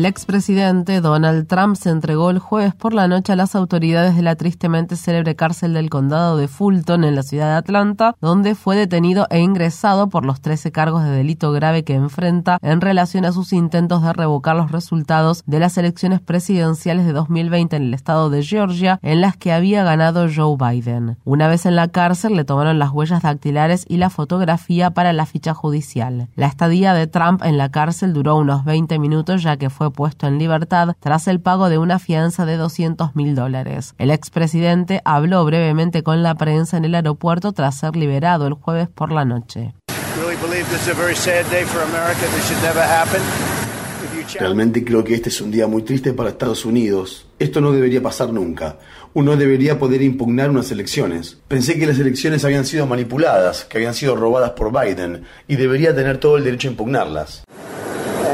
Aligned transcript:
El 0.00 0.06
expresidente 0.06 1.02
Donald 1.02 1.46
Trump 1.46 1.76
se 1.76 1.90
entregó 1.90 2.30
el 2.30 2.38
jueves 2.38 2.74
por 2.74 2.94
la 2.94 3.06
noche 3.06 3.34
a 3.34 3.36
las 3.36 3.54
autoridades 3.54 4.16
de 4.16 4.22
la 4.22 4.34
tristemente 4.34 4.96
célebre 4.96 5.36
cárcel 5.36 5.74
del 5.74 5.90
condado 5.90 6.38
de 6.38 6.48
Fulton 6.48 7.04
en 7.04 7.14
la 7.14 7.22
ciudad 7.22 7.50
de 7.50 7.58
Atlanta, 7.58 8.16
donde 8.18 8.54
fue 8.54 8.76
detenido 8.76 9.26
e 9.28 9.40
ingresado 9.40 10.08
por 10.08 10.24
los 10.24 10.40
13 10.40 10.72
cargos 10.72 11.04
de 11.04 11.10
delito 11.10 11.52
grave 11.52 11.84
que 11.84 11.96
enfrenta 11.96 12.56
en 12.62 12.80
relación 12.80 13.26
a 13.26 13.32
sus 13.32 13.52
intentos 13.52 14.02
de 14.02 14.14
revocar 14.14 14.56
los 14.56 14.72
resultados 14.72 15.42
de 15.44 15.58
las 15.58 15.76
elecciones 15.76 16.22
presidenciales 16.22 17.04
de 17.04 17.12
2020 17.12 17.76
en 17.76 17.82
el 17.82 17.92
estado 17.92 18.30
de 18.30 18.42
Georgia, 18.42 18.98
en 19.02 19.20
las 19.20 19.36
que 19.36 19.52
había 19.52 19.84
ganado 19.84 20.28
Joe 20.34 20.56
Biden. 20.56 21.18
Una 21.26 21.46
vez 21.46 21.66
en 21.66 21.76
la 21.76 21.88
cárcel 21.88 22.36
le 22.36 22.46
tomaron 22.46 22.78
las 22.78 22.90
huellas 22.90 23.20
dactilares 23.20 23.84
y 23.86 23.98
la 23.98 24.08
fotografía 24.08 24.92
para 24.92 25.12
la 25.12 25.26
ficha 25.26 25.52
judicial. 25.52 26.28
La 26.36 26.46
estadía 26.46 26.94
de 26.94 27.06
Trump 27.06 27.42
en 27.44 27.58
la 27.58 27.70
cárcel 27.70 28.14
duró 28.14 28.36
unos 28.36 28.64
20 28.64 28.98
minutos 28.98 29.42
ya 29.42 29.58
que 29.58 29.68
fue 29.68 29.89
puesto 29.92 30.26
en 30.26 30.38
libertad 30.38 30.94
tras 31.00 31.28
el 31.28 31.40
pago 31.40 31.68
de 31.68 31.78
una 31.78 31.98
fianza 31.98 32.46
de 32.46 32.56
200 32.56 33.14
mil 33.16 33.34
dólares. 33.34 33.94
El 33.98 34.10
expresidente 34.10 35.00
habló 35.04 35.44
brevemente 35.44 36.02
con 36.02 36.22
la 36.22 36.34
prensa 36.34 36.76
en 36.76 36.84
el 36.84 36.94
aeropuerto 36.94 37.52
tras 37.52 37.78
ser 37.78 37.96
liberado 37.96 38.46
el 38.46 38.54
jueves 38.54 38.88
por 38.88 39.12
la 39.12 39.24
noche. 39.24 39.74
Realmente 44.38 44.84
creo 44.84 45.02
que 45.02 45.14
este 45.14 45.28
es 45.28 45.40
un 45.40 45.50
día 45.50 45.66
muy 45.66 45.82
triste 45.82 46.12
para 46.12 46.30
Estados 46.30 46.64
Unidos. 46.64 47.26
Esto 47.38 47.60
no 47.60 47.72
debería 47.72 48.02
pasar 48.02 48.32
nunca. 48.32 48.78
Uno 49.12 49.36
debería 49.36 49.78
poder 49.78 50.02
impugnar 50.02 50.50
unas 50.50 50.70
elecciones. 50.70 51.38
Pensé 51.48 51.78
que 51.78 51.86
las 51.86 51.98
elecciones 51.98 52.44
habían 52.44 52.64
sido 52.64 52.86
manipuladas, 52.86 53.64
que 53.64 53.78
habían 53.78 53.94
sido 53.94 54.14
robadas 54.14 54.50
por 54.50 54.72
Biden, 54.72 55.24
y 55.48 55.56
debería 55.56 55.94
tener 55.94 56.18
todo 56.18 56.36
el 56.36 56.44
derecho 56.44 56.68
a 56.68 56.72
impugnarlas. 56.72 57.44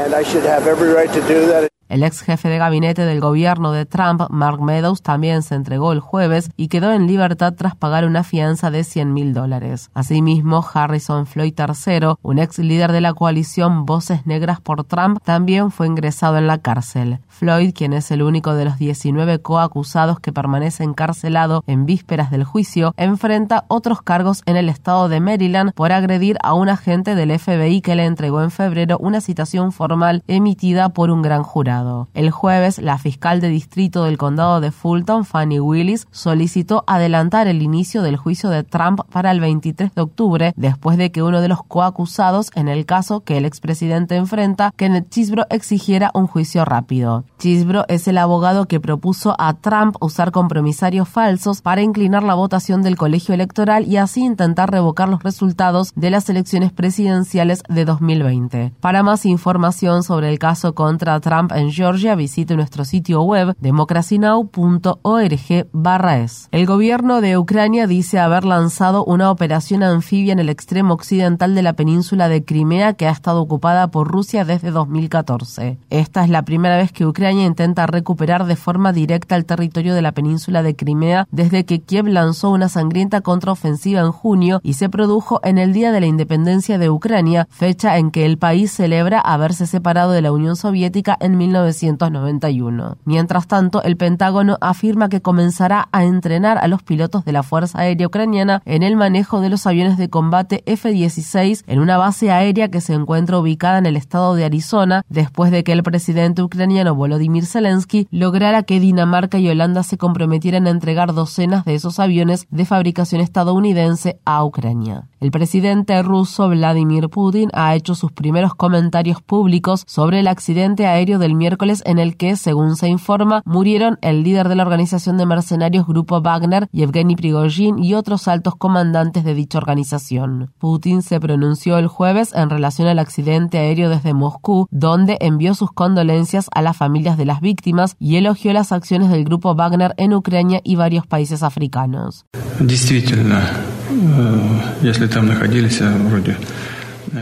and 0.07 0.15
I 0.15 0.23
should 0.23 0.43
have 0.43 0.67
every 0.67 0.87
right 0.87 1.11
to 1.11 1.21
do 1.27 1.47
that. 1.47 1.76
El 1.89 2.03
ex 2.03 2.21
jefe 2.21 2.49
de 2.49 2.57
gabinete 2.57 3.05
del 3.05 3.21
gobierno 3.21 3.71
de 3.71 3.85
Trump, 3.85 4.23
Mark 4.29 4.61
Meadows, 4.61 5.01
también 5.01 5.41
se 5.41 5.55
entregó 5.55 5.93
el 5.93 6.01
jueves 6.01 6.51
y 6.57 6.67
quedó 6.67 6.91
en 6.91 7.07
libertad 7.07 7.53
tras 7.57 7.75
pagar 7.75 8.05
una 8.05 8.23
fianza 8.23 8.71
de 8.71 8.83
100 8.83 9.13
mil 9.13 9.33
dólares. 9.33 9.89
Asimismo, 9.93 10.65
Harrison 10.73 11.25
Floyd 11.25 11.53
III, 11.57 12.15
un 12.21 12.39
ex 12.39 12.59
líder 12.59 12.91
de 12.91 12.99
la 12.99 13.13
coalición 13.13 13.85
Voces 13.85 14.25
Negras 14.25 14.59
por 14.59 14.83
Trump, 14.83 15.19
también 15.23 15.71
fue 15.71 15.87
ingresado 15.87 16.37
en 16.37 16.47
la 16.47 16.57
cárcel. 16.57 17.19
Floyd, 17.29 17.71
quien 17.73 17.93
es 17.93 18.11
el 18.11 18.21
único 18.21 18.53
de 18.53 18.65
los 18.65 18.77
19 18.77 19.39
coacusados 19.39 20.19
que 20.19 20.33
permanece 20.33 20.83
encarcelado 20.83 21.63
en 21.67 21.85
vísperas 21.85 22.31
del 22.31 22.43
juicio, 22.43 22.93
enfrenta 22.97 23.63
otros 23.69 24.01
cargos 24.01 24.41
en 24.45 24.57
el 24.57 24.67
estado 24.67 25.07
de 25.07 25.21
Maryland 25.21 25.71
por 25.73 25.93
agredir 25.93 26.37
a 26.43 26.53
un 26.53 26.67
agente 26.67 27.15
del 27.15 27.37
FBI 27.37 27.79
que 27.81 27.95
le 27.95 28.05
entregó 28.05 28.41
en 28.41 28.51
febrero 28.51 28.97
una 28.99 29.21
citación 29.21 29.71
formal 29.71 30.23
emitida 30.27 30.89
por 30.89 31.11
un 31.11 31.21
gran 31.21 31.43
jurado. 31.43 31.76
El 32.13 32.31
jueves, 32.31 32.79
la 32.79 32.97
fiscal 32.97 33.41
de 33.41 33.49
distrito 33.49 34.03
del 34.03 34.17
condado 34.17 34.61
de 34.61 34.71
Fulton, 34.71 35.25
Fanny 35.25 35.59
Willis, 35.59 36.07
solicitó 36.11 36.83
adelantar 36.87 37.47
el 37.47 37.61
inicio 37.61 38.01
del 38.01 38.17
juicio 38.17 38.49
de 38.49 38.63
Trump 38.63 39.01
para 39.11 39.31
el 39.31 39.39
23 39.39 39.93
de 39.93 40.01
octubre, 40.01 40.53
después 40.55 40.97
de 40.97 41.11
que 41.11 41.23
uno 41.23 41.41
de 41.41 41.47
los 41.47 41.63
coacusados 41.63 42.51
en 42.55 42.67
el 42.67 42.85
caso 42.85 43.21
que 43.21 43.37
el 43.37 43.45
expresidente 43.45 44.15
enfrenta, 44.15 44.71
Kenneth 44.75 45.09
Chisbro, 45.09 45.45
exigiera 45.49 46.11
un 46.13 46.27
juicio 46.27 46.65
rápido. 46.65 47.23
Chisbro 47.39 47.85
es 47.87 48.07
el 48.07 48.17
abogado 48.17 48.65
que 48.65 48.79
propuso 48.79 49.35
a 49.39 49.53
Trump 49.53 49.95
usar 50.01 50.31
compromisarios 50.31 51.07
falsos 51.07 51.61
para 51.61 51.81
inclinar 51.81 52.23
la 52.23 52.33
votación 52.33 52.81
del 52.81 52.97
colegio 52.97 53.33
electoral 53.33 53.85
y 53.85 53.97
así 53.97 54.23
intentar 54.23 54.71
revocar 54.71 55.09
los 55.09 55.23
resultados 55.23 55.93
de 55.95 56.09
las 56.09 56.29
elecciones 56.29 56.71
presidenciales 56.71 57.63
de 57.67 57.85
2020. 57.85 58.73
Para 58.79 59.03
más 59.03 59.25
información 59.25 60.03
sobre 60.03 60.29
el 60.29 60.39
caso 60.39 60.73
contra 60.73 61.19
Trump 61.19 61.51
en 61.53 61.66
Georgia, 61.71 62.15
visite 62.15 62.55
nuestro 62.55 62.85
sitio 62.85 63.21
web 63.21 63.55
democracynow.org/es. 63.59 66.49
El 66.51 66.65
gobierno 66.65 67.21
de 67.21 67.37
Ucrania 67.37 67.87
dice 67.87 68.19
haber 68.19 68.45
lanzado 68.45 69.03
una 69.05 69.31
operación 69.31 69.83
anfibia 69.83 70.33
en 70.33 70.39
el 70.39 70.49
extremo 70.49 70.93
occidental 70.93 71.55
de 71.55 71.61
la 71.61 71.73
península 71.73 72.29
de 72.29 72.43
Crimea 72.43 72.93
que 72.93 73.07
ha 73.07 73.11
estado 73.11 73.41
ocupada 73.41 73.89
por 73.89 74.07
Rusia 74.07 74.45
desde 74.45 74.71
2014. 74.71 75.77
Esta 75.89 76.23
es 76.23 76.29
la 76.29 76.43
primera 76.43 76.77
vez 76.77 76.91
que 76.91 77.05
Ucrania 77.05 77.45
intenta 77.45 77.87
recuperar 77.87 78.45
de 78.45 78.55
forma 78.55 78.93
directa 78.93 79.35
el 79.35 79.45
territorio 79.45 79.93
de 79.93 80.01
la 80.01 80.11
península 80.11 80.63
de 80.63 80.75
Crimea 80.75 81.27
desde 81.31 81.65
que 81.65 81.81
Kiev 81.81 82.07
lanzó 82.07 82.49
una 82.49 82.69
sangrienta 82.69 83.21
contraofensiva 83.21 84.01
en 84.01 84.11
junio 84.11 84.59
y 84.63 84.73
se 84.73 84.89
produjo 84.89 85.39
en 85.43 85.57
el 85.57 85.73
Día 85.73 85.91
de 85.91 85.99
la 85.99 86.07
Independencia 86.07 86.77
de 86.77 86.89
Ucrania, 86.89 87.47
fecha 87.49 87.97
en 87.97 88.11
que 88.11 88.25
el 88.25 88.37
país 88.37 88.71
celebra 88.71 89.19
haberse 89.19 89.67
separado 89.67 90.11
de 90.11 90.21
la 90.21 90.31
Unión 90.31 90.55
Soviética 90.55 91.17
en 91.19 91.37
1991. 91.57 92.97
Mientras 93.05 93.47
tanto, 93.47 93.81
el 93.83 93.97
Pentágono 93.97 94.57
afirma 94.61 95.09
que 95.09 95.21
comenzará 95.21 95.89
a 95.91 96.03
entrenar 96.03 96.57
a 96.57 96.67
los 96.67 96.83
pilotos 96.83 97.25
de 97.25 97.31
la 97.31 97.43
Fuerza 97.43 97.79
Aérea 97.79 98.07
Ucraniana 98.07 98.61
en 98.65 98.83
el 98.83 98.95
manejo 98.95 99.41
de 99.41 99.49
los 99.49 99.65
aviones 99.65 99.97
de 99.97 100.09
combate 100.09 100.63
F-16 100.65 101.63
en 101.67 101.79
una 101.79 101.97
base 101.97 102.31
aérea 102.31 102.69
que 102.69 102.81
se 102.81 102.93
encuentra 102.93 103.39
ubicada 103.39 103.77
en 103.77 103.85
el 103.85 103.97
estado 103.97 104.35
de 104.35 104.45
Arizona, 104.45 105.03
después 105.09 105.51
de 105.51 105.63
que 105.63 105.73
el 105.73 105.83
presidente 105.83 106.41
ucraniano 106.43 106.95
Volodymyr 106.95 107.45
Zelensky 107.45 108.07
lograra 108.11 108.63
que 108.63 108.79
Dinamarca 108.79 109.37
y 109.39 109.49
Holanda 109.49 109.83
se 109.83 109.97
comprometieran 109.97 110.67
a 110.67 110.71
entregar 110.71 111.13
docenas 111.13 111.65
de 111.65 111.75
esos 111.75 111.99
aviones 111.99 112.47
de 112.49 112.65
fabricación 112.65 113.21
estadounidense 113.21 114.19
a 114.25 114.43
Ucrania. 114.43 115.07
El 115.19 115.31
presidente 115.31 116.01
ruso 116.03 116.47
Vladimir 116.49 117.09
Putin 117.09 117.49
ha 117.53 117.75
hecho 117.75 117.95
sus 117.95 118.11
primeros 118.11 118.53
comentarios 118.53 119.21
públicos 119.21 119.83
sobre 119.87 120.19
el 120.19 120.27
accidente 120.27 120.85
aéreo 120.85 121.17
del 121.17 121.33
miércoles 121.33 121.46
en 121.85 121.99
el 121.99 122.17
que, 122.17 122.35
según 122.35 122.75
se 122.75 122.87
informa, 122.87 123.41
murieron 123.45 123.97
el 124.01 124.23
líder 124.23 124.49
de 124.49 124.55
la 124.55 124.63
organización 124.63 125.17
de 125.17 125.25
mercenarios 125.25 125.87
Grupo 125.87 126.21
Wagner, 126.21 126.67
Yevgeny 126.71 127.15
Prigozhin 127.15 127.79
y 127.79 127.93
otros 127.93 128.27
altos 128.27 128.55
comandantes 128.55 129.23
de 129.23 129.33
dicha 129.33 129.57
organización. 129.57 130.51
Putin 130.57 131.01
se 131.01 131.19
pronunció 131.19 131.77
el 131.77 131.87
jueves 131.87 132.33
en 132.33 132.49
relación 132.49 132.87
al 132.87 132.99
accidente 132.99 133.57
aéreo 133.59 133.89
desde 133.89 134.13
Moscú, 134.13 134.67
donde 134.71 135.17
envió 135.21 135.53
sus 135.53 135.71
condolencias 135.71 136.49
a 136.53 136.61
las 136.61 136.75
familias 136.75 137.17
de 137.17 137.25
las 137.25 137.41
víctimas 137.41 137.95
y 137.99 138.17
elogió 138.17 138.53
las 138.53 138.71
acciones 138.71 139.09
del 139.09 139.23
Grupo 139.23 139.55
Wagner 139.55 139.93
en 139.97 140.13
Ucrania 140.13 140.61
y 140.63 140.75
varios 140.75 141.07
países 141.07 141.43
africanos. 141.43 142.25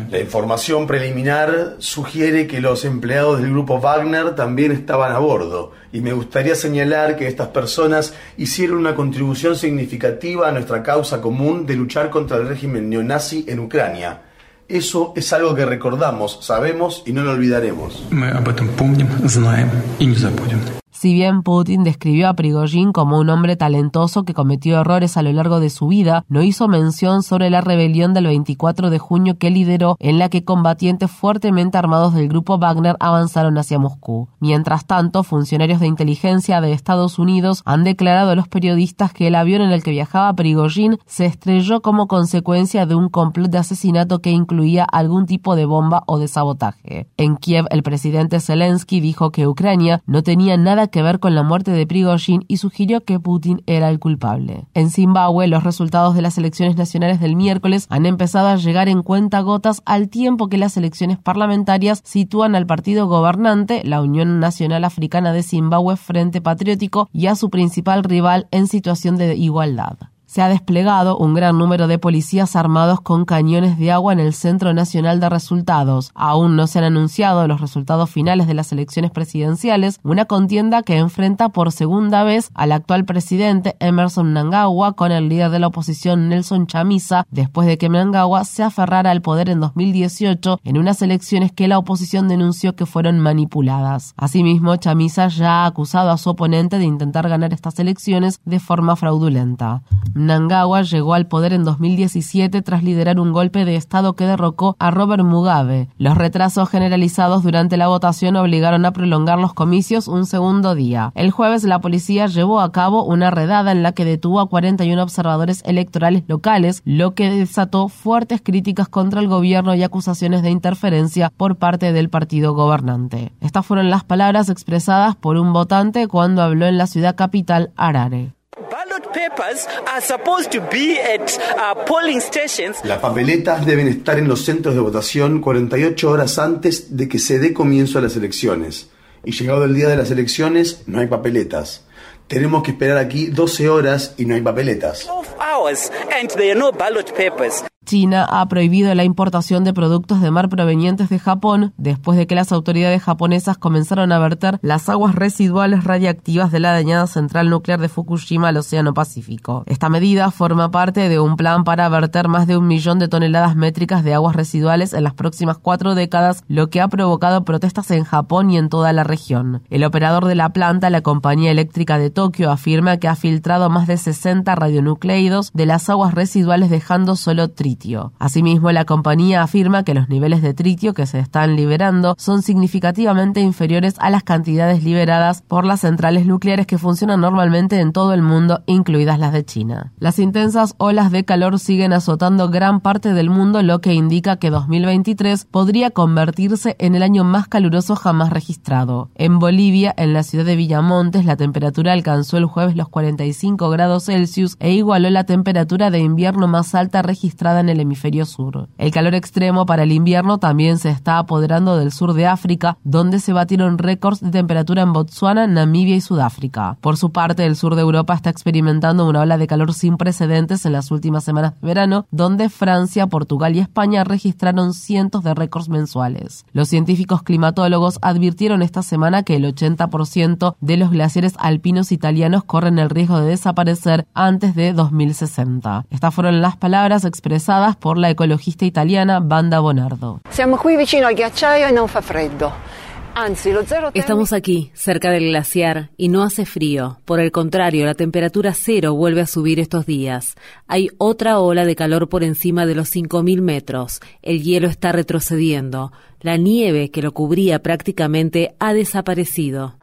La 0.10 0.20
información 0.20 0.88
preliminar 0.88 1.76
sugiere 1.80 2.48
que 2.48 2.62
los 2.62 2.86
empleados 2.86 3.40
del 3.40 3.52
grupo 3.52 3.80
Wagner 3.80 4.36
también 4.36 4.72
estaban 4.72 5.12
a 5.12 5.20
bordo 5.20 5.74
y 5.92 6.02
me 6.02 6.14
gustaría 6.14 6.56
señalar 6.56 7.16
que 7.16 7.28
estas 7.28 7.50
personas 7.50 8.14
hicieron 8.38 8.78
una 8.78 8.96
contribución 8.96 9.56
significativa 9.56 10.50
a 10.50 10.52
nuestra 10.52 10.84
causa 10.84 11.22
común 11.22 11.66
de 11.66 11.76
luchar 11.76 12.10
contra 12.10 12.38
el 12.38 12.48
régimen 12.48 12.90
neonazi 12.90 13.46
en 13.48 13.60
Ucrania. 13.60 14.22
Eso 14.68 15.14
es 15.16 15.32
algo 15.32 15.54
que 15.54 15.66
recordamos, 15.66 16.40
sabemos 16.42 17.04
y 17.06 17.14
no 17.14 17.24
lo 17.24 17.32
olvidaremos. 17.32 18.08
Si 20.98 21.14
bien 21.14 21.44
Putin 21.44 21.84
describió 21.84 22.30
a 22.30 22.36
Prigozhin 22.36 22.94
como 22.94 23.20
un 23.20 23.30
hombre 23.30 23.58
talentoso 23.58 24.24
que 24.24 24.34
cometió 24.34 24.80
errores 24.80 25.18
a 25.18 25.24
lo 25.24 25.34
largo 25.34 25.60
de 25.60 25.70
su 25.70 25.88
vida, 25.88 26.24
no 26.30 26.42
hizo 26.42 26.70
mención 26.70 27.22
sobre 27.22 27.50
la 27.50 27.60
rebelión 27.60 28.14
del 28.14 28.28
24 28.28 28.90
de 28.90 28.98
junio 28.98 29.38
que 29.38 29.50
lideró 29.50 29.98
en 30.00 30.20
la 30.20 30.30
que 30.30 30.46
combatientes 30.46 31.12
fuertemente 31.12 31.78
armados 31.78 32.14
del 32.14 32.30
grupo 32.30 32.58
Wagner 32.60 32.96
avanzaron 33.02 33.58
hacia 33.58 33.78
Moscú. 33.78 34.30
Mientras 34.40 34.86
tanto, 34.86 35.24
funcionarios 35.24 35.82
de 35.82 35.88
inteligencia 35.88 36.62
de 36.62 36.72
Estados 36.72 37.20
Unidos 37.20 37.62
han 37.66 37.84
declarado 37.84 38.32
a 38.32 38.36
los 38.36 38.48
periodistas 38.48 39.12
que 39.12 39.28
el 39.28 39.36
avión 39.36 39.62
en 39.62 39.72
el 39.72 39.84
que 39.84 39.92
viajaba 39.92 40.34
Prigozhin 40.34 40.98
se 41.06 41.26
estrelló 41.26 41.82
como 41.82 42.08
consecuencia 42.08 42.86
de 42.86 42.96
un 42.96 43.10
complot 43.10 43.52
de 43.52 43.58
asesinato 43.58 44.20
que 44.20 44.32
incluía 44.32 44.86
algún 44.86 45.26
tipo 45.26 45.58
de 45.58 45.66
bomba 45.66 46.04
o 46.08 46.20
de 46.20 46.30
sabotaje. 46.30 47.10
En 47.18 47.36
Kiev, 47.36 47.66
el 47.70 47.84
presidente 47.84 48.40
Zelensky 48.40 49.02
dijo 49.02 49.32
que 49.32 49.46
Ucrania 49.46 50.02
no 50.06 50.24
tenía 50.24 50.56
nada 50.56 50.85
que 50.88 51.02
ver 51.02 51.20
con 51.20 51.36
la 51.36 51.44
muerte 51.44 51.72
de 51.72 51.86
Prigozhin 51.88 52.46
y 52.48 52.58
sugirió 52.58 53.04
que 53.04 53.20
Putin 53.20 53.62
era 53.66 53.90
el 53.90 54.00
culpable. 54.00 54.66
En 54.74 54.90
Zimbabue, 54.90 55.48
los 55.48 55.64
resultados 55.64 56.16
de 56.16 56.22
las 56.22 56.38
elecciones 56.38 56.76
nacionales 56.78 57.20
del 57.20 57.36
miércoles 57.36 57.88
han 57.90 58.06
empezado 58.06 58.48
a 58.48 58.56
llegar 58.56 58.90
en 58.90 59.04
cuenta 59.04 59.42
gotas 59.42 59.82
al 59.86 60.10
tiempo 60.10 60.48
que 60.48 60.58
las 60.58 60.78
elecciones 60.78 61.18
parlamentarias 61.18 62.02
sitúan 62.04 62.56
al 62.56 62.66
partido 62.66 63.08
gobernante, 63.08 63.82
la 63.84 64.02
Unión 64.02 64.40
Nacional 64.40 64.84
Africana 64.84 65.34
de 65.34 65.44
Zimbabue 65.44 65.98
Frente 65.98 66.42
Patriótico, 66.42 67.10
y 67.12 67.28
a 67.28 67.36
su 67.36 67.50
principal 67.50 68.04
rival 68.04 68.48
en 68.52 68.68
situación 68.68 69.18
de 69.18 69.36
igualdad 69.36 69.98
se 70.36 70.42
ha 70.42 70.50
desplegado 70.50 71.18
un 71.18 71.34
gran 71.34 71.58
número 71.58 71.88
de 71.88 71.98
policías 71.98 72.58
armados 72.58 73.00
con 73.00 73.24
cañones 73.24 73.78
de 73.78 73.94
agua 73.94 74.12
en 74.12 74.20
el 74.20 74.34
Centro 74.34 74.74
Nacional 74.74 75.22
de 75.22 75.30
Resultados. 75.30 76.12
Aún 76.14 76.58
no 76.58 76.68
se 76.68 76.80
han 76.80 76.84
anunciado 76.84 77.48
los 77.48 77.62
resultados 77.62 78.10
finales 78.10 78.46
de 78.46 78.54
las 78.54 78.74
elecciones 78.74 79.12
presidenciales, 79.12 80.02
una 80.04 80.26
contienda 80.26 80.84
que 80.84 80.98
enfrenta 80.98 81.48
por 81.48 81.72
segunda 81.72 82.26
vez 82.26 82.50
al 82.54 82.74
actual 82.74 83.06
presidente 83.06 83.78
Emerson 83.80 84.32
Mnangagwa 84.32 84.92
con 84.92 85.14
el 85.14 85.30
líder 85.30 85.52
de 85.52 85.60
la 85.60 85.68
oposición 85.68 86.28
Nelson 86.28 86.68
Chamisa, 86.68 87.26
después 87.32 87.66
de 87.66 87.78
que 87.78 87.88
Mnangagwa 87.88 88.44
se 88.44 88.64
aferrara 88.64 89.12
al 89.12 89.22
poder 89.22 89.48
en 89.48 89.62
2018 89.62 90.60
en 90.66 90.78
unas 90.78 91.02
elecciones 91.02 91.54
que 91.54 91.70
la 91.70 91.78
oposición 91.78 92.28
denunció 92.28 92.76
que 92.76 92.86
fueron 92.86 93.20
manipuladas. 93.20 94.14
Asimismo, 94.18 94.76
Chamisa 94.76 95.30
ya 95.30 95.64
ha 95.64 95.66
acusado 95.66 96.12
a 96.12 96.18
su 96.18 96.32
oponente 96.32 96.78
de 96.78 96.84
intentar 96.84 97.30
ganar 97.30 97.54
estas 97.54 97.80
elecciones 97.80 98.42
de 98.44 98.60
forma 98.60 98.98
fraudulenta. 98.98 99.82
Mnangagwa 100.26 100.82
llegó 100.82 101.14
al 101.14 101.28
poder 101.28 101.54
en 101.54 101.64
2017 101.64 102.64
tras 102.64 102.84
liderar 102.84 103.20
un 103.20 103.32
golpe 103.32 103.64
de 103.64 103.76
Estado 103.76 104.16
que 104.16 104.26
derrocó 104.26 104.76
a 104.80 104.90
Robert 104.90 105.24
Mugabe. 105.24 105.88
Los 106.00 106.18
retrasos 106.18 106.68
generalizados 106.68 107.44
durante 107.44 107.78
la 107.78 107.88
votación 107.88 108.36
obligaron 108.36 108.86
a 108.86 108.92
prolongar 108.92 109.38
los 109.38 109.54
comicios 109.54 110.08
un 110.08 110.26
segundo 110.26 110.74
día. 110.74 111.12
El 111.14 111.30
jueves 111.30 111.64
la 111.64 111.80
policía 111.80 112.26
llevó 112.26 112.60
a 112.60 112.72
cabo 112.72 113.04
una 113.04 113.30
redada 113.30 113.72
en 113.72 113.84
la 113.84 113.92
que 113.92 114.04
detuvo 114.04 114.40
a 114.40 114.50
41 114.50 115.02
observadores 115.02 115.62
electorales 115.64 116.24
locales, 116.28 116.82
lo 116.86 117.14
que 117.14 117.30
desató 117.30 117.88
fuertes 117.88 118.42
críticas 118.44 118.90
contra 118.90 119.22
el 119.22 119.28
gobierno 119.28 119.76
y 119.76 119.84
acusaciones 119.84 120.42
de 120.42 120.50
interferencia 120.50 121.32
por 121.38 121.58
parte 121.58 121.94
del 121.94 122.10
partido 122.10 122.54
gobernante. 122.54 123.32
Estas 123.42 123.66
fueron 123.66 123.92
las 123.92 124.04
palabras 124.04 124.50
expresadas 124.50 125.16
por 125.16 125.38
un 125.38 125.54
votante 125.54 126.08
cuando 126.08 126.42
habló 126.42 126.66
en 126.66 126.80
la 126.80 126.88
ciudad 126.88 127.16
capital 127.16 127.72
Harare. 127.76 128.35
Las 132.84 133.00
papeletas 133.00 133.66
deben 133.66 133.88
estar 133.88 134.20
en 134.20 134.28
los 134.28 134.44
centros 134.44 134.76
de 134.76 134.82
votación 134.82 135.42
48 135.42 136.10
horas 136.10 136.38
antes 136.38 136.98
de 136.98 137.08
que 137.08 137.20
se 137.20 137.40
dé 137.40 137.54
comienzo 137.54 138.00
a 138.00 138.02
las 138.02 138.16
elecciones. 138.16 138.90
Y 139.24 139.32
llegado 139.32 139.64
el 139.66 139.74
día 139.74 139.88
de 139.88 139.96
las 139.96 140.12
elecciones, 140.12 140.84
no 140.86 141.00
hay 141.00 141.08
papeletas. 141.08 141.86
Tenemos 142.28 142.64
que 142.64 142.72
esperar 142.72 142.98
aquí 142.98 143.28
12 143.28 143.70
horas 143.70 144.14
y 144.18 144.26
no 144.26 144.36
hay 144.36 144.42
papeletas. 144.42 145.08
China 147.86 148.26
ha 148.30 148.48
prohibido 148.48 148.94
la 148.96 149.04
importación 149.04 149.64
de 149.64 149.74
productos 149.74 150.20
de 150.20 150.32
mar 150.32 150.50
provenientes 150.50 151.10
de 151.10 151.20
Japón 151.20 151.74
después 151.78 152.18
de 152.18 152.28
que 152.28 152.36
las 152.36 152.52
autoridades 152.52 153.04
japonesas 153.04 153.58
comenzaron 153.58 154.12
a 154.12 154.20
verter 154.20 154.60
las 154.62 154.90
aguas 154.90 155.16
residuales 155.16 155.84
radiactivas 155.84 156.52
de 156.52 156.60
la 156.60 156.74
dañada 156.74 157.08
central 157.08 157.50
nuclear 157.50 157.80
de 157.80 157.88
Fukushima 157.88 158.50
al 158.50 158.58
Océano 158.58 158.94
Pacífico. 158.94 159.64
Esta 159.68 159.90
medida 159.90 160.32
forma 160.32 160.72
parte 160.72 161.08
de 161.08 161.20
un 161.20 161.38
plan 161.38 161.64
para 161.64 161.88
verter 161.88 162.28
más 162.28 162.48
de 162.48 162.58
un 162.58 162.68
millón 162.68 163.00
de 163.00 163.08
toneladas 163.08 163.56
métricas 163.56 164.04
de 164.04 164.14
aguas 164.14 164.36
residuales 164.36 164.94
en 164.94 165.04
las 165.04 165.14
próximas 165.14 165.58
cuatro 165.58 165.96
décadas, 165.96 166.44
lo 166.48 166.70
que 166.70 166.82
ha 166.82 166.88
provocado 166.88 167.46
protestas 167.46 167.92
en 167.92 168.04
Japón 168.04 168.50
y 168.50 168.58
en 168.58 168.70
toda 168.70 168.92
la 168.94 169.04
región. 169.04 169.62
El 169.70 169.84
operador 169.84 170.26
de 170.26 170.36
la 170.36 170.50
planta, 170.50 170.90
la 170.90 171.02
compañía 171.02 171.52
eléctrica 171.52 171.98
de 171.98 172.10
Tokio, 172.10 172.52
afirma 172.52 172.98
que 172.98 173.08
ha 173.08 173.16
filtrado 173.16 173.70
más 173.70 173.88
de 173.88 173.98
60 173.98 174.54
radionucleidos 174.56 175.52
de 175.54 175.66
las 175.66 175.90
aguas 175.90 176.14
residuales 176.14 176.70
dejando 176.70 177.16
solo 177.16 177.50
Asimismo, 178.20 178.72
la 178.72 178.86
compañía 178.86 179.44
afirma 179.44 179.84
que 179.84 179.94
los 179.94 180.10
niveles 180.10 180.42
de 180.42 180.54
tritio 180.54 180.94
que 180.94 181.06
se 181.06 181.20
están 181.20 181.56
liberando 181.56 182.16
son 182.18 182.42
significativamente 182.42 183.42
inferiores 183.42 183.96
a 184.00 184.10
las 184.10 184.24
cantidades 184.24 184.84
liberadas 184.84 185.42
por 185.42 185.66
las 185.66 185.82
centrales 185.82 186.26
nucleares 186.26 186.68
que 186.68 186.78
funcionan 186.78 187.22
normalmente 187.22 187.80
en 187.80 187.92
todo 187.92 188.14
el 188.14 188.22
mundo, 188.22 188.64
incluidas 188.66 189.20
las 189.20 189.34
de 189.34 189.46
China. 189.46 189.94
Las 190.00 190.20
intensas 190.20 190.76
olas 190.78 191.12
de 191.12 191.26
calor 191.26 191.60
siguen 191.60 191.94
azotando 191.94 192.50
gran 192.50 192.80
parte 192.80 193.14
del 193.14 193.30
mundo, 193.30 193.62
lo 193.62 193.80
que 193.82 193.94
indica 193.94 194.38
que 194.38 194.50
2023 194.50 195.46
podría 195.46 195.92
convertirse 195.92 196.76
en 196.80 196.96
el 196.96 197.04
año 197.04 197.24
más 197.24 197.48
caluroso 197.48 197.96
jamás 197.96 198.30
registrado. 198.30 199.10
En 199.16 199.40
Bolivia, 199.40 199.94
en 199.98 200.14
la 200.14 200.24
ciudad 200.24 200.46
de 200.46 200.56
Villamontes, 200.56 201.26
la 201.26 201.36
temperatura 201.36 201.94
alcanzó 201.94 202.38
el 202.38 202.46
jueves 202.46 202.76
los 202.76 202.90
45 202.90 203.70
grados 203.70 204.06
Celsius 204.06 204.58
e 204.60 204.72
igualó 204.72 205.10
la 205.10 205.26
temperatura 205.26 205.90
de 205.90 206.00
invierno 206.00 206.48
más 206.48 206.76
alta 206.76 207.02
registrada 207.02 207.60
en 207.66 207.70
el 207.70 207.80
hemisferio 207.80 208.26
sur. 208.26 208.70
El 208.78 208.92
calor 208.92 209.16
extremo 209.16 209.66
para 209.66 209.84
el 209.84 209.92
invierno 209.92 210.38
también 210.38 210.78
se 210.78 210.90
está 210.90 211.18
apoderando 211.18 211.78
del 211.78 211.92
sur 211.92 212.14
de 212.14 212.28
África, 212.28 212.78
donde 212.84 213.20
se 213.20 213.34
batieron 213.34 213.78
récords 213.78 214.22
de 214.22 214.32
temperatura 214.32 214.84
en 214.84 214.94
Botsuana, 214.94 215.48
Namibia 215.48 215.96
y 215.96 216.02
Sudáfrica. 216.02 216.78
Por 216.82 216.98
su 216.98 217.12
parte, 217.12 217.46
el 217.46 217.56
sur 217.56 217.76
de 217.76 217.82
Europa 217.82 218.14
está 218.14 218.30
experimentando 218.30 219.08
una 219.08 219.22
ola 219.22 219.38
de 219.38 219.48
calor 219.48 219.74
sin 219.74 219.98
precedentes 219.98 220.66
en 220.66 220.74
las 220.74 220.92
últimas 220.92 221.24
semanas 221.24 221.54
de 221.60 221.68
verano, 221.68 222.06
donde 222.12 222.50
Francia, 222.50 223.08
Portugal 223.08 223.56
y 223.56 223.60
España 223.60 224.04
registraron 224.04 224.74
cientos 224.74 225.24
de 225.24 225.34
récords 225.34 225.70
mensuales. 225.70 226.46
Los 226.54 226.70
científicos 226.70 227.24
climatólogos 227.24 228.00
advirtieron 228.02 228.62
esta 228.62 228.84
semana 228.84 229.24
que 229.24 229.36
el 229.36 229.46
80% 229.46 230.56
de 230.60 230.78
los 230.78 230.92
glaciares 230.92 231.34
alpinos 231.40 231.92
italianos 231.92 232.44
corren 232.44 232.80
el 232.80 232.90
riesgo 232.90 233.20
de 233.20 233.30
desaparecer 233.30 234.08
antes 234.14 234.56
de 234.56 234.74
2060. 234.74 235.86
Estas 235.90 236.14
fueron 236.14 236.42
las 236.42 236.58
palabras 236.58 237.06
expresadas 237.06 237.55
por 237.80 237.98
la 237.98 238.10
ecologista 238.10 238.66
italiana 238.66 239.20
Banda 239.20 239.60
Bonardo. 239.60 240.22
Estamos 243.94 244.34
aquí, 244.34 244.72
cerca 244.74 245.10
del 245.10 245.30
glaciar, 245.30 245.90
y 245.96 246.10
no 246.10 246.22
hace 246.22 246.46
frío. 246.46 247.00
Por 247.06 247.22
el 247.22 247.32
contrario, 247.32 247.86
la 247.86 247.94
temperatura 247.94 248.54
cero 248.54 248.94
vuelve 248.94 249.22
a 249.22 249.26
subir 249.26 249.62
estos 249.62 249.86
días. 249.86 250.36
Hay 250.68 250.90
otra 250.98 251.40
ola 251.40 251.64
de 251.64 251.78
calor 251.78 252.10
por 252.10 252.26
encima 252.26 252.66
de 252.66 252.76
los 252.76 252.94
5.000 252.94 253.40
metros. 253.40 254.02
El 254.22 254.44
hielo 254.44 254.68
está 254.68 254.92
retrocediendo. 254.92 255.94
La 256.22 256.38
nieve 256.38 256.90
que 256.92 257.02
lo 257.02 257.14
cubría 257.14 257.60
prácticamente 257.60 258.56
ha 258.60 258.74
desaparecido. 258.74 259.76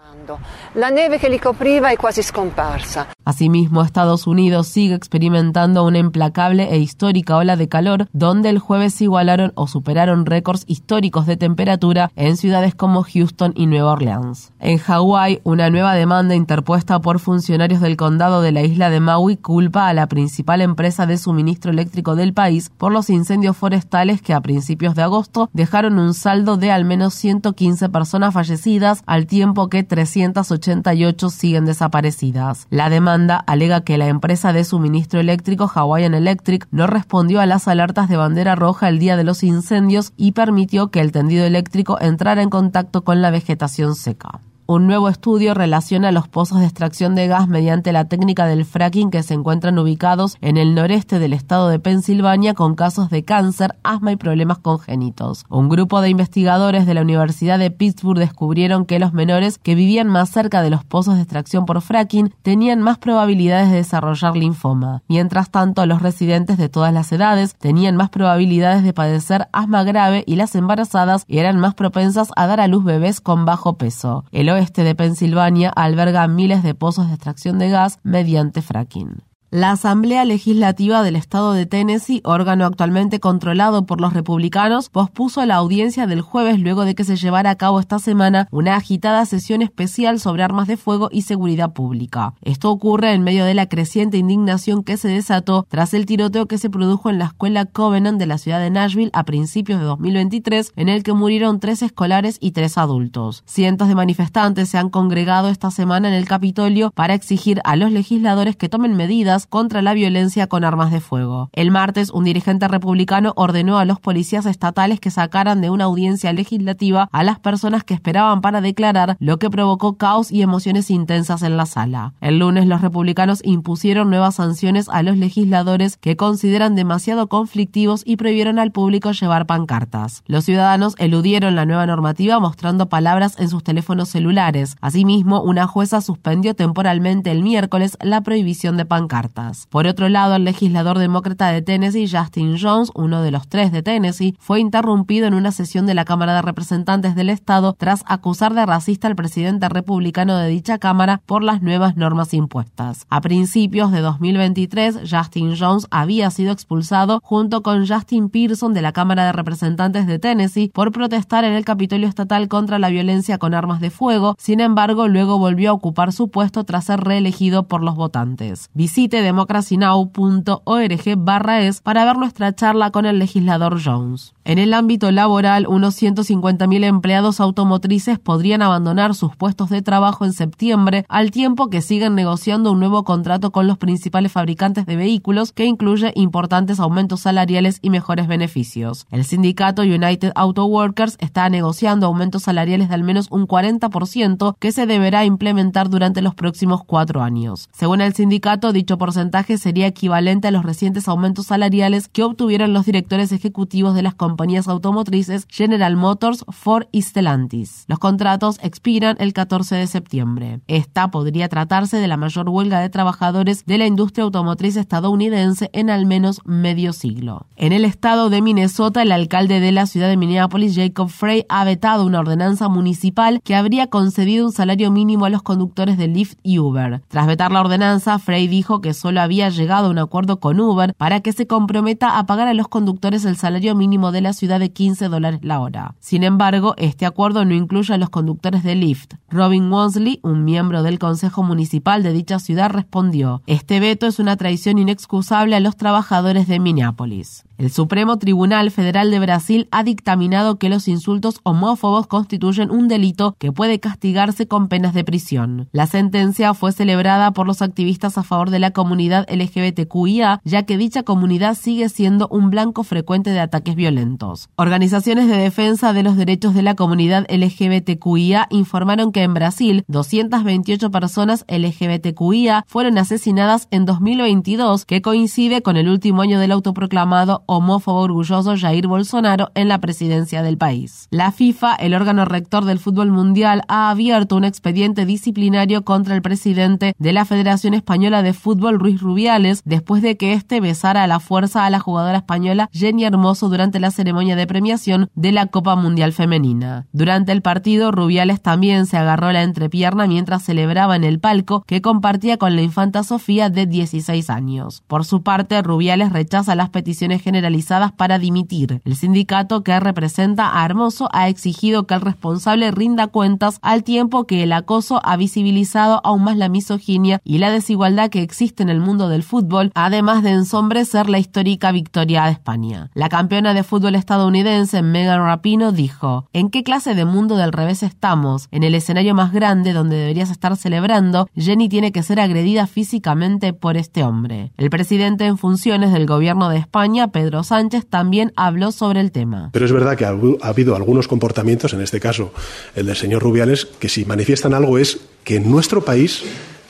La 0.75 0.91
nieve 0.91 1.19
que 1.19 1.29
le 1.29 1.41
copriva 1.41 1.93
es 1.93 1.99
casi 1.99 2.23
scomparsa. 2.23 3.09
Asimismo, 3.25 3.83
Estados 3.83 4.27
Unidos 4.27 4.69
sigue 4.69 4.95
experimentando 4.95 5.85
una 5.85 5.99
implacable 5.99 6.73
e 6.73 6.79
histórica 6.79 7.37
ola 7.37 7.57
de 7.57 7.69
calor, 7.69 8.09
donde 8.13 8.49
el 8.51 8.59
jueves 8.59 9.01
igualaron 9.01 9.53
o 9.55 9.67
superaron 9.67 10.27
récords 10.27 10.65
históricos 10.67 11.27
de 11.27 11.37
temperatura 11.37 12.11
en 12.17 12.37
ciudades 12.37 12.75
como 12.75 13.03
Houston 13.03 13.53
y 13.57 13.67
Nueva 13.67 13.93
Orleans. 13.93 14.53
En 14.61 14.79
Hawái, 14.79 15.41
una 15.45 15.71
nueva 15.71 15.95
demanda 15.95 16.35
interpuesta 16.35 17.01
por 17.01 17.19
funcionarios 17.19 17.81
del 17.81 17.97
condado 17.97 18.43
de 18.43 18.53
la 18.53 18.63
isla 18.63 18.91
de 18.91 19.01
Maui 19.01 19.37
culpa 19.37 19.89
a 19.89 19.95
la 19.95 20.07
principal 20.07 20.61
empresa 20.61 21.07
de 21.07 21.19
suministro 21.19 21.71
eléctrico 21.71 22.17
del 22.17 22.33
país 22.33 22.71
por 22.77 22.93
los 22.93 23.11
incendios 23.11 23.57
forestales 23.57 24.23
que 24.23 24.35
a 24.35 24.41
principios 24.41 24.95
de 24.95 25.03
agosto 25.03 25.49
dejaron 25.53 25.99
un 25.99 26.15
saldo 26.23 26.57
de 26.57 26.71
al 26.71 26.85
menos 26.85 27.15
115 27.15 27.89
personas 27.89 28.33
fallecidas, 28.33 29.03
al 29.07 29.27
tiempo 29.27 29.69
que 29.69 29.83
388 29.83 31.31
siguen 31.31 31.65
desaparecidas. 31.65 32.69
La 32.71 32.91
demanda 32.91 33.43
alega 33.47 33.81
que 33.81 33.99
la 33.99 34.07
empresa 34.07 34.53
de 34.53 34.63
suministro 34.63 35.19
eléctrico 35.19 35.71
Hawaiian 35.75 36.15
Electric 36.15 36.69
no 36.71 36.87
respondió 36.87 37.41
a 37.41 37.47
las 37.47 37.67
alertas 37.67 38.09
de 38.09 38.17
bandera 38.17 38.55
roja 38.55 38.89
el 38.89 39.01
día 39.01 39.17
de 39.17 39.25
los 39.25 39.43
incendios 39.43 40.13
y 40.17 40.33
permitió 40.33 40.93
que 40.93 41.01
el 41.01 41.11
tendido 41.11 41.45
eléctrico 41.45 42.01
entrara 42.01 42.43
en 42.43 42.51
contacto 42.51 43.03
con 43.03 43.21
la 43.21 43.33
vegetación 43.33 43.97
seca. 43.97 44.41
Un 44.75 44.87
nuevo 44.87 45.11
estudio 45.11 45.53
relaciona 45.53 46.13
los 46.13 46.29
pozos 46.29 46.61
de 46.61 46.65
extracción 46.65 47.15
de 47.15 47.27
gas 47.27 47.47
mediante 47.47 47.93
la 47.93 48.07
técnica 48.07 48.47
del 48.47 48.65
fracking 48.65 49.11
que 49.11 49.23
se 49.23 49.35
encuentran 49.35 49.79
ubicados 49.79 50.39
en 50.41 50.57
el 50.57 50.75
noreste 50.75 51.19
del 51.19 51.35
estado 51.35 51.69
de 51.69 51.79
Pensilvania 51.79 52.55
con 52.55 52.75
casos 52.75 53.11
de 53.11 53.23
cáncer, 53.23 53.77
asma 53.83 54.13
y 54.13 54.17
problemas 54.17 54.61
congénitos. 54.61 55.45
Un 55.51 55.69
grupo 55.69 56.01
de 56.01 56.09
investigadores 56.09 56.87
de 56.87 56.95
la 56.95 57.03
Universidad 57.03 57.59
de 57.59 57.71
Pittsburgh 57.71 58.19
descubrieron 58.19 58.87
que 58.87 58.99
los 58.99 59.13
menores 59.13 59.59
que 59.59 59.75
vivían 59.75 60.09
más 60.09 60.31
cerca 60.31 60.63
de 60.63 60.71
los 60.71 60.85
pozos 60.85 61.17
de 61.17 61.21
extracción 61.21 61.67
por 61.67 61.83
fracking 61.83 62.35
tenían 62.41 62.81
más 62.81 62.97
probabilidades 62.97 63.69
de 63.69 63.77
desarrollar 63.77 64.35
linfoma. 64.39 65.03
Mientras 65.07 65.51
tanto, 65.51 65.85
los 65.85 66.01
residentes 66.01 66.57
de 66.57 66.71
todas 66.71 66.95
las 66.95 67.13
edades 67.13 67.57
tenían 67.57 67.97
más 67.97 68.09
probabilidades 68.09 68.85
de 68.85 68.95
padecer 68.95 69.49
asma 69.53 69.85
grave 69.85 70.25
y 70.27 70.37
las 70.37 70.55
embarazadas 70.55 71.27
eran 71.29 71.59
más 71.59 71.75
propensas 71.75 72.31
a 72.37 72.47
dar 72.47 72.61
a 72.61 72.69
luz 72.69 72.85
bebés 72.85 73.21
con 73.21 73.45
bajo 73.45 73.77
peso. 73.77 74.25
El 74.33 74.49
oeste 74.63 74.85
de 74.85 74.95
Pensilvania 74.95 75.71
alberga 75.71 76.29
miles 76.29 76.63
de 76.63 76.75
pozos 76.75 77.09
de 77.09 77.15
extracción 77.15 77.59
de 77.59 77.69
gas 77.69 77.99
mediante 78.05 78.63
fracking. 78.63 79.25
La 79.55 79.73
Asamblea 79.73 80.25
Legislativa 80.25 81.03
del 81.03 81.15
Estado 81.15 81.53
de 81.53 81.67
Tennessee, 81.67 82.23
órgano 82.25 82.65
actualmente 82.65 83.21
controlado 83.21 83.85
por 83.85 84.01
los 84.01 84.15
republicanos, 84.15 84.89
pospuso 84.89 85.45
la 85.45 85.57
audiencia 85.57 86.07
del 86.07 86.23
jueves 86.23 86.59
luego 86.59 86.87
de 86.87 86.95
que 86.95 87.05
se 87.05 87.17
llevara 87.17 87.51
a 87.51 87.57
cabo 87.57 87.79
esta 87.79 87.99
semana 87.99 88.49
una 88.51 88.77
agitada 88.77 89.27
sesión 89.27 89.61
especial 89.61 90.21
sobre 90.21 90.43
armas 90.43 90.69
de 90.69 90.79
fuego 90.79 91.11
y 91.13 91.21
seguridad 91.21 91.75
pública. 91.75 92.33
Esto 92.41 92.71
ocurre 92.71 93.13
en 93.13 93.25
medio 93.25 93.45
de 93.45 93.53
la 93.53 93.69
creciente 93.69 94.17
indignación 94.17 94.85
que 94.85 94.97
se 94.97 95.09
desató 95.09 95.67
tras 95.69 95.93
el 95.93 96.07
tiroteo 96.07 96.47
que 96.47 96.57
se 96.57 96.71
produjo 96.71 97.11
en 97.11 97.19
la 97.19 97.27
escuela 97.27 97.67
Covenant 97.67 98.19
de 98.19 98.25
la 98.25 98.39
ciudad 98.39 98.59
de 98.59 98.71
Nashville 98.71 99.11
a 99.13 99.25
principios 99.25 99.81
de 99.81 99.85
2023, 99.85 100.73
en 100.77 100.89
el 100.89 101.03
que 101.03 101.13
murieron 101.13 101.61
tres 101.61 101.83
escolares 101.83 102.39
y 102.41 102.53
tres 102.53 102.79
adultos. 102.79 103.43
Cientos 103.45 103.89
de 103.89 103.97
manifestantes 103.97 104.71
se 104.71 104.79
han 104.79 104.89
congregado 104.89 105.51
esta 105.51 105.71
semana 105.71 106.09
en 106.09 106.15
el 106.15 106.25
Capitolio 106.25 106.91
para 106.93 107.13
exigir 107.13 107.61
a 107.65 107.77
los 107.77 107.93
legisladores 107.93 108.57
que 108.57 108.71
tomen 108.71 108.97
medidas 108.97 109.42
contra 109.47 109.83
la 109.83 109.95
violencia 109.95 110.47
con 110.47 110.65
armas 110.65 110.91
de 110.91 111.01
fuego. 111.01 111.51
El 111.53 111.71
martes, 111.71 112.11
un 112.11 112.25
dirigente 112.25 112.69
republicano 112.69 113.33
ordenó 113.37 113.79
a 113.79 113.85
los 113.85 114.01
policías 114.01 114.47
estatales 114.47 115.01
que 115.01 115.11
sacaran 115.11 115.61
de 115.61 115.71
una 115.71 115.85
audiencia 115.85 116.33
legislativa 116.33 117.09
a 117.13 117.23
las 117.25 117.39
personas 117.39 117.85
que 117.85 117.95
esperaban 117.95 118.41
para 118.41 118.61
declarar, 118.61 119.17
lo 119.19 119.39
que 119.39 119.51
provocó 119.51 119.97
caos 119.97 120.31
y 120.31 120.43
emociones 120.43 120.91
intensas 120.91 121.43
en 121.43 121.57
la 121.57 121.67
sala. 121.67 122.15
El 122.21 122.39
lunes, 122.39 122.67
los 122.67 122.81
republicanos 122.81 123.41
impusieron 123.45 124.11
nuevas 124.11 124.37
sanciones 124.37 124.89
a 124.89 125.03
los 125.03 125.17
legisladores 125.17 125.97
que 125.97 126.17
consideran 126.17 126.75
demasiado 126.75 127.29
conflictivos 127.29 128.03
y 128.05 128.17
prohibieron 128.17 128.59
al 128.59 128.73
público 128.73 129.13
llevar 129.13 129.47
pancartas. 129.47 130.23
Los 130.27 130.45
ciudadanos 130.45 130.95
eludieron 130.99 131.57
la 131.57 131.67
nueva 131.67 131.87
normativa 131.87 132.39
mostrando 132.41 132.89
palabras 132.89 133.39
en 133.39 133.49
sus 133.49 133.63
teléfonos 133.63 134.09
celulares. 134.09 134.77
Asimismo, 134.81 135.43
una 135.43 135.67
jueza 135.67 136.01
suspendió 136.01 136.55
temporalmente 136.55 137.31
el 137.31 137.43
miércoles 137.43 137.97
la 138.01 138.21
prohibición 138.21 138.77
de 138.77 138.85
pancartas. 138.85 139.32
Por 139.71 139.87
otro 139.87 140.09
lado, 140.09 140.37
el 140.37 140.45
legislador 140.45 140.99
demócrata 140.99 141.49
de 141.49 141.63
Tennessee, 141.63 142.09
Justin 142.11 142.57
Jones, 142.61 142.91
uno 142.95 143.23
de 143.23 143.31
los 143.31 143.49
tres 143.49 143.73
de 143.73 143.83
Tennessee, 143.83 144.37
fue 144.39 144.61
interrumpido 144.61 145.27
en 145.27 145.35
una 145.35 145.53
sesión 145.53 145.87
de 145.87 145.95
la 145.95 146.05
Cámara 146.05 146.35
de 146.35 146.43
Representantes 146.43 147.15
del 147.15 147.31
Estado 147.31 147.75
tras 147.79 148.05
acusar 148.07 148.55
de 148.55 148.67
racista 148.67 149.09
al 149.09 149.17
presidente 149.17 149.69
republicano 149.69 150.37
de 150.37 150.49
dicha 150.49 150.79
Cámara 150.79 151.23
por 151.25 151.43
las 151.43 151.63
nuevas 151.63 151.97
normas 151.97 152.35
impuestas. 152.35 153.07
A 153.09 153.21
principios 153.21 153.91
de 153.91 154.01
2023, 154.01 155.01
Justin 155.11 155.57
Jones 155.59 155.87
había 155.91 156.31
sido 156.31 156.53
expulsado 156.53 157.21
junto 157.23 157.63
con 157.63 157.87
Justin 157.87 158.29
Pearson 158.29 158.75
de 158.75 158.83
la 158.83 158.93
Cámara 158.93 159.25
de 159.25 159.33
Representantes 159.33 160.07
de 160.07 160.19
Tennessee 160.19 160.71
por 160.75 160.93
protestar 160.93 161.45
en 161.45 161.55
el 161.55 161.65
Capitolio 161.65 162.09
Estatal 162.09 162.49
contra 162.49 162.79
la 162.79 162.91
violencia 162.91 163.39
con 163.39 163.55
armas 163.55 163.81
de 163.81 163.91
fuego. 163.91 164.37
Sin 164.39 164.61
embargo, 164.61 165.09
luego 165.09 165.39
volvió 165.39 165.71
a 165.71 165.75
ocupar 165.75 166.13
su 166.13 166.29
puesto 166.29 166.65
tras 166.65 166.85
ser 166.85 167.01
reelegido 167.01 167.63
por 167.65 167.83
los 167.83 167.95
votantes. 167.95 168.69
Visite 168.75 169.22
democracynow.org 169.23 171.17
barra 171.17 171.61
es 171.63 171.81
para 171.81 172.05
ver 172.05 172.17
nuestra 172.17 172.55
charla 172.55 172.91
con 172.91 173.07
el 173.07 173.19
legislador 173.19 173.81
Jones. 173.83 174.35
En 174.45 174.59
el 174.59 174.75
ámbito 174.75 175.11
laboral, 175.13 175.67
unos 175.69 176.01
150.000 176.03 176.85
empleados 176.85 177.41
automotrices 177.41 178.19
podrían 178.19 178.61
abandonar 178.61 179.15
sus 179.15 179.37
puestos 179.37 179.71
de 179.71 179.83
trabajo 179.83 180.25
en 180.25 180.33
septiembre, 180.33 181.05
al 181.09 181.31
tiempo 181.31 181.71
que 181.71 181.81
siguen 181.81 182.17
negociando 182.17 182.73
un 182.73 182.81
nuevo 182.81 183.05
contrato 183.05 183.53
con 183.53 183.69
los 183.69 183.79
principales 183.79 184.33
fabricantes 184.33 184.85
de 184.85 184.97
vehículos 184.97 185.53
que 185.53 185.65
incluye 185.65 186.13
importantes 186.17 186.81
aumentos 186.81 187.21
salariales 187.21 187.79
y 187.83 187.91
mejores 187.91 188.27
beneficios. 188.27 189.07
El 189.11 189.25
sindicato 189.25 189.83
United 189.83 190.33
Auto 190.35 190.65
Workers 190.67 191.17
está 191.21 191.49
negociando 191.49 192.07
aumentos 192.07 192.43
salariales 192.43 192.89
de 192.89 192.95
al 192.95 193.05
menos 193.05 193.29
un 193.31 193.47
40% 193.47 194.57
que 194.59 194.73
se 194.73 194.87
deberá 194.87 195.25
implementar 195.25 195.89
durante 195.89 196.21
los 196.21 196.35
próximos 196.35 196.83
cuatro 196.85 197.23
años. 197.23 197.69
Según 197.73 198.01
el 198.01 198.15
sindicato, 198.15 198.73
dicho 198.73 198.99
porcentaje 199.03 199.59
sería 199.59 199.89
equivalente 199.89 200.47
a 200.47 200.53
los 200.53 200.65
recientes 200.65 201.09
aumentos 201.09 201.47
salariales 201.47 202.07
que 202.07 202.23
obtuvieron 202.23 202.73
los 202.73 202.87
directores 202.87 203.33
ejecutivos 203.33 203.97
de 203.97 204.03
las 204.03 204.15
compañías 204.15 204.69
automotrices 204.69 205.49
General 205.49 205.97
Motors, 205.97 206.45
Ford 206.51 206.87
y 206.93 207.03
Stellantis. 207.03 207.85
Los 207.89 207.99
contratos 207.99 208.61
expiran 208.63 209.17
el 209.19 209.33
14 209.33 209.75
de 209.75 209.89
septiembre. 209.89 210.61
Esta 210.69 211.11
podría 211.11 211.49
tratarse 211.49 211.97
de 211.97 212.07
la 212.07 212.17
mayor 212.17 212.49
huelga 212.49 212.79
de 212.79 212.91
trabajadores 212.91 213.67
de 213.67 213.79
la 213.79 213.87
industria 213.87 214.23
automotriz 214.23 214.77
estadounidense 214.77 215.69
en 215.73 215.91
al 215.91 216.07
menos 216.07 216.41
medio 216.45 216.93
siglo. 216.93 217.47
En 217.57 217.73
el 217.73 217.85
estado 217.85 218.31
de 218.31 218.41
Minnesota, 218.41 219.03
el 219.03 219.11
alcalde 219.11 219.59
de 219.59 219.73
la 219.73 219.87
ciudad 219.87 220.11
de 220.11 220.17
Minneapolis, 220.17 220.77
Jacob 220.77 221.09
Frey, 221.09 221.45
ha 221.49 221.65
vetado 221.65 222.07
una 222.07 222.21
ordenanza 222.21 222.69
municipal 222.69 223.41
que 223.43 223.57
habría 223.57 223.89
concedido 223.89 224.47
un 224.47 224.53
salario 224.53 224.93
mínimo 224.93 225.25
a 225.25 225.31
los 225.31 225.43
conductores 225.43 225.99
de 225.99 226.07
Lyft 226.07 226.39
y 226.45 226.61
Uber. 226.61 227.03
Tras 227.09 227.27
vetar 227.27 227.51
la 227.51 227.63
ordenanza, 227.63 228.21
Frey 228.21 228.47
dijo 228.47 228.81
que 228.81 228.92
solo 228.93 229.21
había 229.21 229.49
llegado 229.49 229.87
a 229.87 229.91
un 229.91 229.99
acuerdo 229.99 230.41
con 230.41 230.61
Uber 230.61 230.95
para 230.95 231.21
que 231.21 231.33
se 231.33 231.47
comprometa 231.47 232.19
a 232.19 232.27
pagar 232.27 232.49
a 232.49 232.55
los 232.55 232.69
conductores 232.69 233.25
el 233.25 233.37
salario 233.37 233.75
mínimo 233.75 234.13
de 234.13 234.21
la 234.21 234.33
ciudad 234.33 234.61
de 234.61 234.73
15 234.73 235.09
dólares 235.09 235.41
la 235.43 235.61
hora. 235.61 235.95
Sin 236.01 236.25
embargo, 236.25 236.75
este 236.77 237.07
acuerdo 237.07 237.45
no 237.45 237.55
incluye 237.55 237.95
a 237.95 237.99
los 237.99 238.11
conductores 238.11 238.63
de 238.63 238.75
Lyft. 238.75 239.15
Robin 239.29 239.71
Wansley, 239.73 240.21
un 240.23 240.45
miembro 240.45 240.83
del 240.83 240.99
Consejo 240.99 241.43
Municipal 241.43 242.03
de 242.03 242.13
dicha 242.13 242.39
ciudad, 242.39 242.71
respondió, 242.71 243.43
este 243.47 243.81
veto 243.81 244.07
es 244.07 244.19
una 244.19 244.37
traición 244.37 244.79
inexcusable 244.79 245.57
a 245.57 245.61
los 245.61 245.77
trabajadores 245.77 246.49
de 246.49 246.61
Minneapolis. 246.61 247.45
El 247.59 247.71
Supremo 247.71 248.19
Tribunal 248.19 248.71
Federal 248.71 249.11
de 249.11 249.21
Brasil 249.21 249.69
ha 249.71 249.85
dictaminado 249.85 250.59
que 250.59 250.69
los 250.69 250.89
insultos 250.89 251.41
homófobos 251.43 252.07
constituyen 252.07 252.71
un 252.71 252.89
delito 252.89 253.37
que 253.39 253.53
puede 253.53 253.79
castigarse 253.79 254.49
con 254.49 254.69
penas 254.69 254.95
de 254.95 255.05
prisión. 255.05 255.69
La 255.73 255.87
sentencia 255.87 256.55
fue 256.55 256.73
celebrada 256.73 257.33
por 257.33 257.47
los 257.47 257.63
activistas 257.63 258.19
a 258.19 258.23
favor 258.23 258.51
de 258.51 258.59
la 258.59 258.71
comunidad 258.71 259.27
LGBTQIA, 259.31 260.41
ya 260.45 260.63
que 260.65 260.77
dicha 260.77 261.03
comunidad 261.03 261.55
sigue 261.55 261.89
siendo 261.89 262.27
un 262.29 262.51
blanco 262.51 262.85
frecuente 262.85 263.31
de 263.31 263.41
ataques 263.41 263.75
violentos. 263.75 264.49
Organizaciones 264.57 265.29
de 265.29 265.37
defensa 265.37 265.93
de 265.93 266.03
los 266.03 266.17
derechos 266.17 266.55
de 266.55 266.63
la 266.63 266.75
comunidad 266.75 267.27
LGBTQIA 267.31 268.47
informaron 268.51 269.13
que 269.13 269.23
en 269.23 269.35
Brasil 269.35 269.85
228 269.89 270.91
personas 270.91 271.45
LGBTQIA 271.49 272.65
fueron 272.67 272.99
asesinadas 272.99 273.69
en 273.71 273.85
2022, 273.85 274.85
que 274.85 275.03
coincide 275.03 275.63
con 275.63 275.77
el 275.77 275.89
último 275.89 276.23
año 276.23 276.41
del 276.41 276.53
autoproclamado 276.53 277.42
homófobo 277.47 278.01
orgulloso 278.01 278.57
Jair 278.57 278.87
Bolsonaro 278.87 279.51
en 279.55 279.69
la 279.69 279.79
presidencia 279.79 280.43
del 280.43 280.59
país. 280.59 281.09
La 281.11 281.33
FIFA, 281.33 281.75
el 281.77 281.95
órgano 281.95 282.25
rector 282.25 282.65
del 282.65 282.79
fútbol 282.79 283.11
mundial, 283.11 283.63
ha 283.69 283.91
abierto 283.91 284.37
un 284.37 284.45
expediente 284.45 285.07
disciplinario 285.07 285.85
contra 285.85 286.15
el 286.15 286.23
presidente 286.23 286.95
de 286.99 287.13
la 287.13 287.25
Federación 287.25 287.75
Española 287.75 288.23
de 288.23 288.33
Fútbol, 288.33 288.79
Ruiz 288.79 289.01
Rubiales, 289.01 289.63
después 289.65 290.03
de 290.03 290.17
que 290.17 290.33
éste 290.33 290.61
besara 290.61 291.03
a 291.03 291.07
la 291.07 291.21
fuerza 291.21 291.67
a 291.67 291.71
la 291.71 291.81
jugadora 291.81 292.19
española 292.19 292.69
Jenny 292.73 293.05
Hermoso 293.05 293.49
durante 293.49 293.81
la 293.81 293.91
ceremonia 293.91 294.37
de 294.37 294.47
premiación 294.47 295.11
de 295.15 295.33
la 295.33 295.47
Copa 295.47 295.77
Mundial 295.77 296.13
Femenina. 296.13 296.87
Durante 296.93 297.33
el 297.33 297.43
partido, 297.43 297.91
Rubiales 297.91 298.41
también 298.41 298.87
se 298.87 298.97
agarró 298.97 299.33
la 299.33 299.43
entrepierna 299.43 300.07
mientras 300.07 300.45
celebraba 300.45 300.97
en 300.97 301.05
el 301.05 301.19
palco 301.19 301.63
que 301.67 301.83
compartía 301.83 302.37
con 302.37 302.57
la 302.57 302.63
infanta 302.63 303.03
Sofía 303.03 303.51
de 303.51 303.67
16 303.67 304.31
años. 304.31 304.83
Por 304.87 305.05
su 305.05 305.23
parte, 305.23 305.61
Rubiales 305.63 306.13
rechaza 306.13 306.55
las 306.55 306.71
peticiones 306.71 307.23
generales 307.23 307.32
generalizadas 307.33 307.93
para 307.93 308.19
dimitir. 308.19 308.83
El 308.85 308.95
sindicato 308.95 309.63
que 309.63 309.81
representa 309.81 310.61
a 310.61 310.67
Hermoso 310.67 311.09
ha 311.13 311.29
exigido 311.29 311.87
que 311.87 311.95
el 311.95 312.03
responsable 312.03 312.71
rinda 312.71 313.07
cuentas 313.07 313.59
al 313.63 313.85
tiempo 313.85 314.25
que 314.25 314.43
el 314.43 314.53
acoso 314.53 315.01
ha 315.03 315.17
visibilizado 315.17 316.03
aún 316.05 316.25
más 316.25 316.37
la 316.37 316.51
misoginia 316.51 317.23
y 317.25 317.39
la 317.39 317.51
desigualdad 317.51 318.11
que 318.11 318.21
existe 318.21 318.63
en 318.63 318.69
el 318.69 318.81
mundo 318.81 319.09
del 319.09 319.23
fútbol, 319.23 319.73
además 319.75 320.23
de 320.23 320.33
ensombrecer 320.33 321.09
la 321.09 321.19
histórica 321.19 321.73
victoria 321.73 322.25
de 322.25 322.33
España. 322.33 322.91
La 322.93 323.09
campeona 323.09 323.55
de 323.55 323.63
fútbol 323.63 323.95
estadounidense 323.95 324.83
Megan 324.83 325.25
Rapino 325.25 325.73
dijo, 325.73 326.29
¿en 326.35 326.51
qué 326.51 326.63
clase 326.63 326.95
de 326.95 327.07
mundo 327.07 327.37
del 327.37 327.53
revés 327.53 327.83
estamos? 327.83 328.49
En 328.51 328.63
el 328.63 328.75
escenario 328.75 329.15
más 329.15 329.33
grande 329.33 329.73
donde 329.73 329.97
deberías 329.97 330.31
estar 330.31 330.55
celebrando, 330.59 331.29
Jenny 331.35 331.71
tiene 331.71 331.93
que 331.93 332.03
ser 332.03 332.21
agredida 332.21 332.67
físicamente 332.67 333.55
por 333.55 333.79
este 333.79 334.05
hombre. 334.05 334.53
El 334.59 334.69
presidente 334.69 335.25
en 335.25 335.39
funciones 335.39 335.93
del 335.95 336.05
gobierno 336.05 336.51
de 336.51 336.59
España, 336.59 337.09
Pedro 337.09 337.22
Sánchez 337.43 337.87
también 337.89 338.33
habló 338.37 338.73
sobre 338.73 339.01
el 339.01 339.13
tema. 339.13 339.51
Pero 339.53 339.65
es 339.65 339.73
verdad 339.73 339.97
que 339.97 340.05
ha 340.05 340.49
habido 340.49 340.77
algunos 340.77 341.09
comportamientos, 341.09 341.73
en 341.73 341.81
este 341.81 342.01
caso 342.01 342.33
el 342.75 342.87
del 342.87 342.97
señor 342.97 343.23
Rubiales, 343.23 343.67
que 343.67 343.89
si 343.89 344.05
manifiestan 344.05 344.55
algo 344.55 344.79
es 344.79 345.01
que 345.25 345.37
en 345.37 345.51
nuestro 345.51 345.85
país 345.85 346.23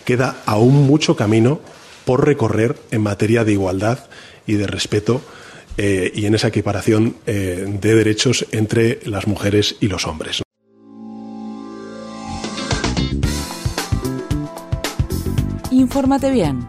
queda 0.04 0.36
aún 0.46 0.86
mucho 0.86 1.16
camino 1.16 1.60
por 2.04 2.26
recorrer 2.26 2.76
en 2.90 3.02
materia 3.02 3.44
de 3.44 3.52
igualdad 3.52 3.98
y 4.46 4.54
de 4.54 4.66
respeto 4.66 5.22
eh, 5.76 6.12
y 6.14 6.26
en 6.26 6.34
esa 6.34 6.48
equiparación 6.48 7.16
eh, 7.26 7.78
de 7.80 7.94
derechos 7.94 8.46
entre 8.52 9.00
las 9.04 9.26
mujeres 9.26 9.76
y 9.80 9.88
los 9.88 10.06
hombres. 10.06 10.42
Infórmate 15.70 16.30
bien 16.30 16.68